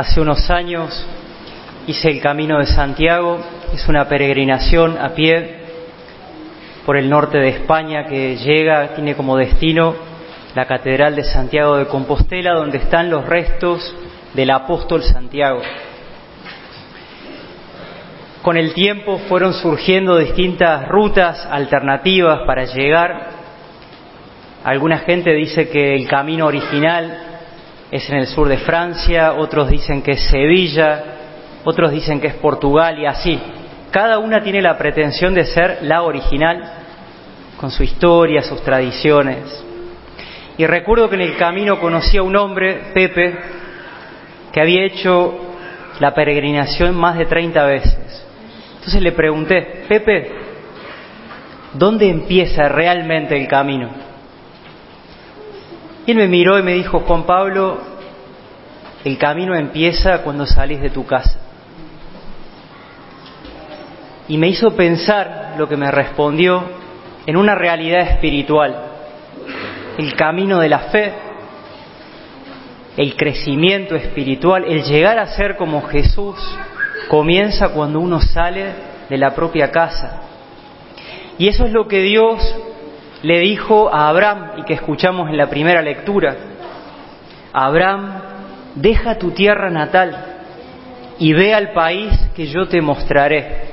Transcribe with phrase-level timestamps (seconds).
[0.00, 1.06] Hace unos años
[1.86, 3.38] hice el Camino de Santiago,
[3.74, 5.56] es una peregrinación a pie
[6.86, 9.94] por el norte de España que llega, tiene como destino
[10.54, 13.94] la Catedral de Santiago de Compostela, donde están los restos
[14.32, 15.60] del apóstol Santiago.
[18.40, 23.32] Con el tiempo fueron surgiendo distintas rutas alternativas para llegar.
[24.64, 27.39] Alguna gente dice que el camino original
[27.90, 31.04] es en el sur de Francia, otros dicen que es Sevilla,
[31.64, 33.38] otros dicen que es Portugal y así.
[33.90, 36.80] Cada una tiene la pretensión de ser la original,
[37.56, 39.64] con su historia, sus tradiciones.
[40.56, 43.36] Y recuerdo que en el camino conocí a un hombre, Pepe,
[44.52, 45.38] que había hecho
[45.98, 48.26] la peregrinación más de 30 veces.
[48.76, 50.32] Entonces le pregunté, Pepe,
[51.74, 53.90] ¿dónde empieza realmente el camino?
[56.06, 57.78] Y él me miró y me dijo, Juan Pablo,
[59.04, 61.38] el camino empieza cuando salís de tu casa.
[64.28, 66.62] Y me hizo pensar lo que me respondió
[67.26, 68.76] en una realidad espiritual.
[69.98, 71.12] El camino de la fe,
[72.96, 76.36] el crecimiento espiritual, el llegar a ser como Jesús,
[77.08, 78.66] comienza cuando uno sale
[79.08, 80.22] de la propia casa.
[81.38, 82.56] Y eso es lo que Dios
[83.22, 86.36] le dijo a Abraham y que escuchamos en la primera lectura.
[87.52, 88.29] Abraham,
[88.74, 90.30] deja tu tierra natal
[91.18, 93.70] y ve al país que yo te mostraré.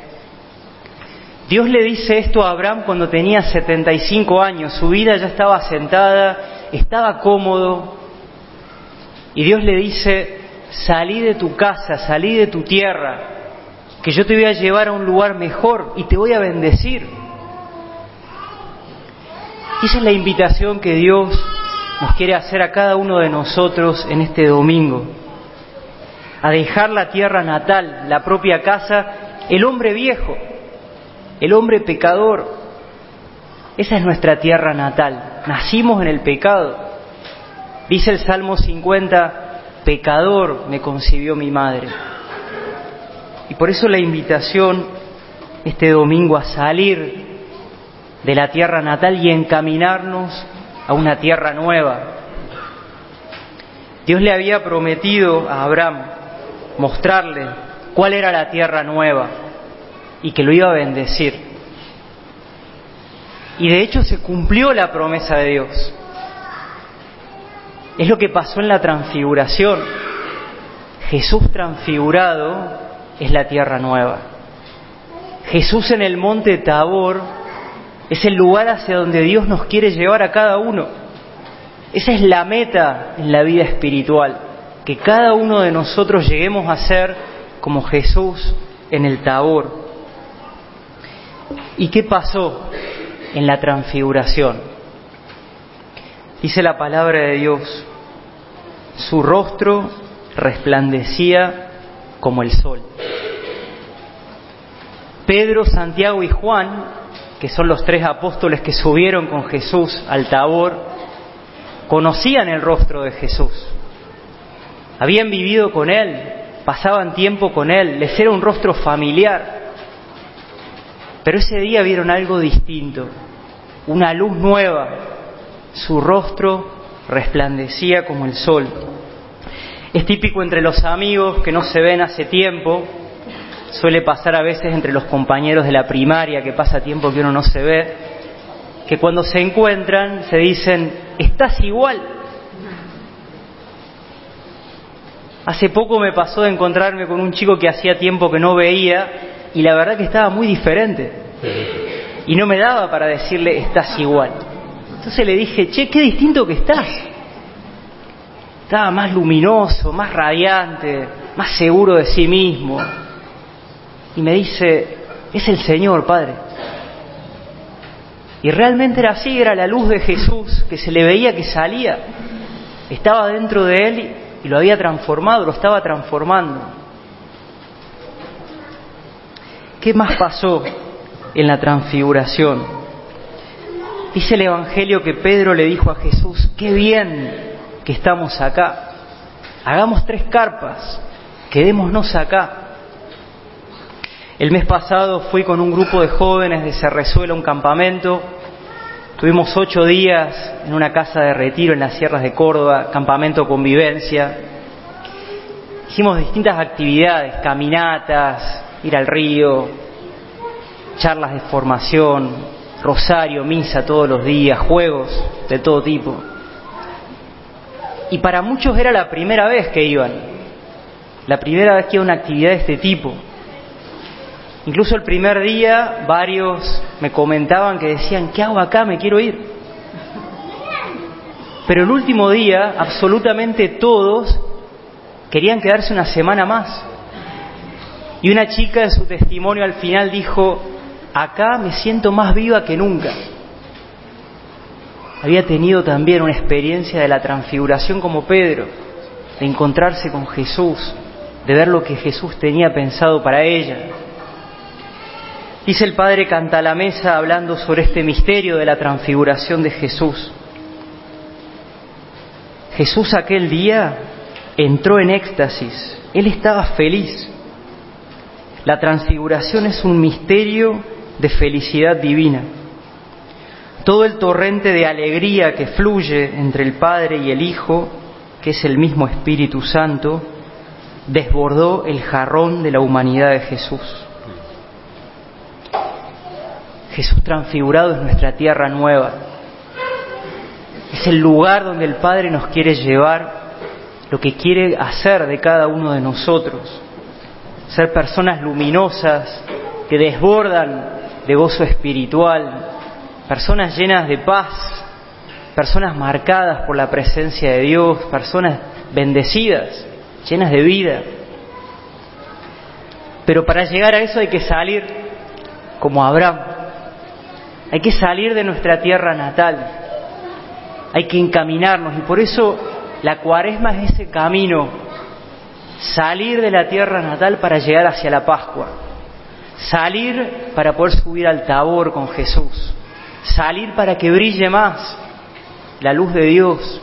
[1.50, 6.38] Dios le dice esto a Abraham cuando tenía 75 años, su vida ya estaba sentada,
[6.74, 7.96] estaba cómodo,
[9.34, 10.40] y Dios le dice,
[10.72, 13.20] salí de tu casa, salí de tu tierra,
[14.02, 17.08] que yo te voy a llevar a un lugar mejor y te voy a bendecir.
[19.84, 21.40] esa es la invitación que Dios
[22.02, 25.06] nos quiere hacer a cada uno de nosotros en este domingo,
[26.42, 29.06] a dejar la tierra natal, la propia casa,
[29.50, 30.36] el hombre viejo,
[31.40, 32.56] el hombre pecador.
[33.78, 35.44] Esa es nuestra tierra natal.
[35.48, 36.78] Nacimos en el pecado.
[37.90, 41.88] Dice el Salmo 50, pecador me concibió mi madre.
[43.50, 44.86] Y por eso la invitación
[45.64, 47.26] este domingo a salir
[48.24, 50.46] de la tierra natal y encaminarnos
[50.88, 52.00] a una tierra nueva.
[54.06, 56.02] Dios le había prometido a Abraham
[56.78, 57.46] mostrarle
[57.94, 59.28] cuál era la tierra nueva
[60.22, 61.48] y que lo iba a bendecir.
[63.60, 65.94] Y de hecho se cumplió la promesa de Dios.
[67.98, 69.80] Es lo que pasó en la transfiguración.
[71.10, 72.80] Jesús transfigurado
[73.20, 74.20] es la tierra nueva.
[75.48, 77.22] Jesús en el monte Tabor
[78.10, 80.88] es el lugar hacia donde Dios nos quiere llevar a cada uno.
[81.94, 84.38] Esa es la meta en la vida espiritual,
[84.86, 87.16] que cada uno de nosotros lleguemos a ser
[87.60, 88.54] como Jesús
[88.92, 89.88] en el Tabor.
[91.78, 92.70] ¿Y qué pasó
[93.34, 94.60] en la transfiguración?
[96.42, 97.86] Dice la palabra de Dios,
[98.96, 99.90] su rostro
[100.36, 101.70] resplandecía
[102.20, 102.82] como el sol.
[105.26, 106.86] Pedro, Santiago y Juan,
[107.40, 110.74] que son los tres apóstoles que subieron con Jesús al Tabor,
[111.88, 113.52] conocían el rostro de Jesús.
[115.00, 116.20] Habían vivido con Él,
[116.66, 119.58] pasaban tiempo con Él, les era un rostro familiar.
[121.24, 123.08] Pero ese día vieron algo distinto,
[123.86, 125.18] una luz nueva
[125.78, 126.72] su rostro
[127.08, 128.68] resplandecía como el sol.
[129.94, 132.84] Es típico entre los amigos que no se ven hace tiempo,
[133.72, 137.32] suele pasar a veces entre los compañeros de la primaria que pasa tiempo que uno
[137.32, 137.94] no se ve,
[138.88, 142.02] que cuando se encuentran se dicen, estás igual.
[145.46, 149.50] Hace poco me pasó de encontrarme con un chico que hacía tiempo que no veía
[149.54, 151.12] y la verdad que estaba muy diferente.
[152.26, 154.32] Y no me daba para decirle, estás igual.
[154.98, 156.88] Entonces le dije, che, qué distinto que estás.
[158.64, 162.82] Estaba más luminoso, más radiante, más seguro de sí mismo.
[164.18, 164.98] Y me dice,
[165.32, 166.34] es el Señor, Padre.
[168.42, 172.00] Y realmente era así, era la luz de Jesús que se le veía que salía.
[172.90, 176.62] Estaba dentro de él y lo había transformado, lo estaba transformando.
[179.80, 180.64] ¿Qué más pasó
[181.36, 182.66] en la transfiguración?
[184.16, 187.56] Dice el Evangelio que Pedro le dijo a Jesús, qué bien
[187.86, 188.90] que estamos acá,
[189.64, 191.00] hagamos tres carpas,
[191.52, 192.64] quedémonos acá.
[194.40, 198.22] El mes pasado fui con un grupo de jóvenes de Cerrezuela a un campamento,
[199.16, 204.38] tuvimos ocho días en una casa de retiro en las sierras de Córdoba, campamento convivencia,
[205.90, 209.70] hicimos distintas actividades, caminatas, ir al río,
[211.00, 212.30] charlas de formación,
[212.84, 215.10] rosario, misa todos los días, juegos
[215.50, 216.16] de todo tipo.
[218.12, 220.12] Y para muchos era la primera vez que iban,
[221.26, 223.16] la primera vez que iba a una actividad de este tipo.
[224.68, 228.84] Incluso el primer día varios me comentaban que decían, ¿qué hago acá?
[228.84, 229.40] Me quiero ir.
[231.66, 234.38] Pero el último día, absolutamente todos
[235.32, 236.84] querían quedarse una semana más.
[238.22, 240.62] Y una chica en su testimonio al final dijo,
[241.14, 243.14] acá me siento más viva que nunca.
[245.24, 248.66] Había tenido también una experiencia de la transfiguración como Pedro,
[249.40, 250.94] de encontrarse con Jesús,
[251.46, 254.07] de ver lo que Jesús tenía pensado para ella.
[255.68, 260.32] Dice el padre Canta la Mesa hablando sobre este misterio de la transfiguración de Jesús.
[262.78, 263.98] Jesús aquel día
[264.56, 267.30] entró en éxtasis, él estaba feliz.
[268.64, 270.80] La transfiguración es un misterio
[271.20, 272.44] de felicidad divina.
[273.84, 277.90] Todo el torrente de alegría que fluye entre el Padre y el Hijo,
[278.42, 280.24] que es el mismo Espíritu Santo,
[281.08, 284.07] desbordó el jarrón de la humanidad de Jesús.
[286.98, 289.12] Jesús transfigurado es nuestra tierra nueva.
[290.92, 293.34] Es el lugar donde el Padre nos quiere llevar,
[294.10, 296.82] lo que quiere hacer de cada uno de nosotros.
[297.68, 299.44] Ser personas luminosas
[299.88, 300.90] que desbordan
[301.28, 302.66] de gozo espiritual,
[303.28, 304.84] personas llenas de paz,
[305.54, 308.58] personas marcadas por la presencia de Dios, personas
[308.92, 309.86] bendecidas,
[310.28, 311.02] llenas de vida.
[313.24, 314.84] Pero para llegar a eso hay que salir
[315.80, 316.57] como Abraham,
[317.72, 319.58] hay que salir de nuestra tierra natal,
[320.94, 321.98] hay que encaminarnos.
[321.98, 322.58] Y por eso
[323.04, 324.70] la cuaresma es ese camino,
[325.80, 328.68] salir de la tierra natal para llegar hacia la Pascua,
[329.58, 332.74] salir para poder subir al tabor con Jesús,
[333.24, 334.98] salir para que brille más
[335.82, 336.82] la luz de Dios,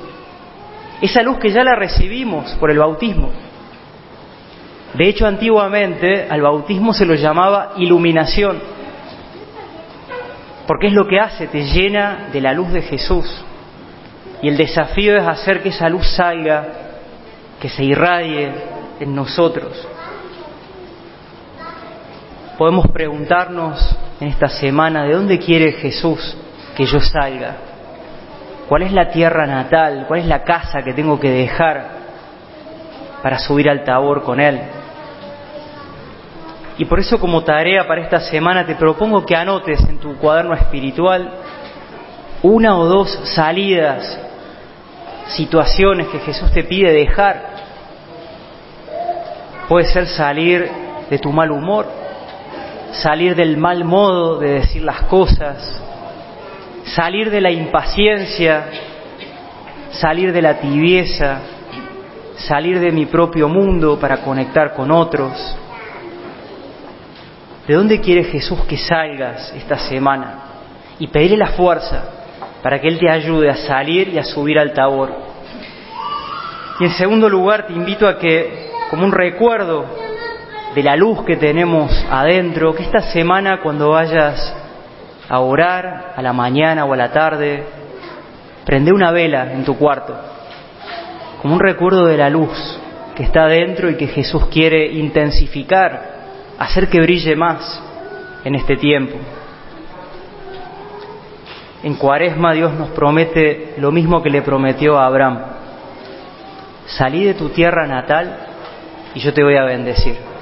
[1.00, 3.30] esa luz que ya la recibimos por el bautismo.
[4.94, 8.73] De hecho, antiguamente al bautismo se lo llamaba iluminación,
[10.66, 13.44] porque es lo que hace, te llena de la luz de Jesús.
[14.42, 16.66] Y el desafío es hacer que esa luz salga,
[17.60, 18.52] que se irradie
[19.00, 19.86] en nosotros.
[22.58, 26.36] Podemos preguntarnos en esta semana, ¿de dónde quiere Jesús
[26.76, 27.56] que yo salga?
[28.68, 30.04] ¿Cuál es la tierra natal?
[30.08, 31.88] ¿Cuál es la casa que tengo que dejar
[33.22, 34.60] para subir al tabor con Él?
[36.76, 40.54] Y por eso como tarea para esta semana te propongo que anotes en tu cuaderno
[40.54, 41.30] espiritual
[42.42, 44.18] una o dos salidas,
[45.28, 47.54] situaciones que Jesús te pide dejar.
[49.68, 50.68] Puede ser salir
[51.08, 51.86] de tu mal humor,
[52.92, 55.80] salir del mal modo de decir las cosas,
[56.84, 58.66] salir de la impaciencia,
[59.92, 61.38] salir de la tibieza,
[62.36, 65.56] salir de mi propio mundo para conectar con otros.
[67.66, 70.34] ¿De dónde quiere Jesús que salgas esta semana?
[70.98, 72.04] Y pedirle la fuerza
[72.62, 75.10] para que Él te ayude a salir y a subir al tabor.
[76.78, 79.86] Y en segundo lugar, te invito a que, como un recuerdo
[80.74, 84.54] de la luz que tenemos adentro, que esta semana cuando vayas
[85.28, 87.64] a orar a la mañana o a la tarde,
[88.66, 90.14] prende una vela en tu cuarto,
[91.40, 92.78] como un recuerdo de la luz
[93.14, 96.13] que está adentro y que Jesús quiere intensificar
[96.58, 97.82] hacer que brille más
[98.44, 99.16] en este tiempo.
[101.82, 105.38] En Cuaresma Dios nos promete lo mismo que le prometió a Abraham.
[106.86, 108.38] Salí de tu tierra natal
[109.14, 110.33] y yo te voy a bendecir.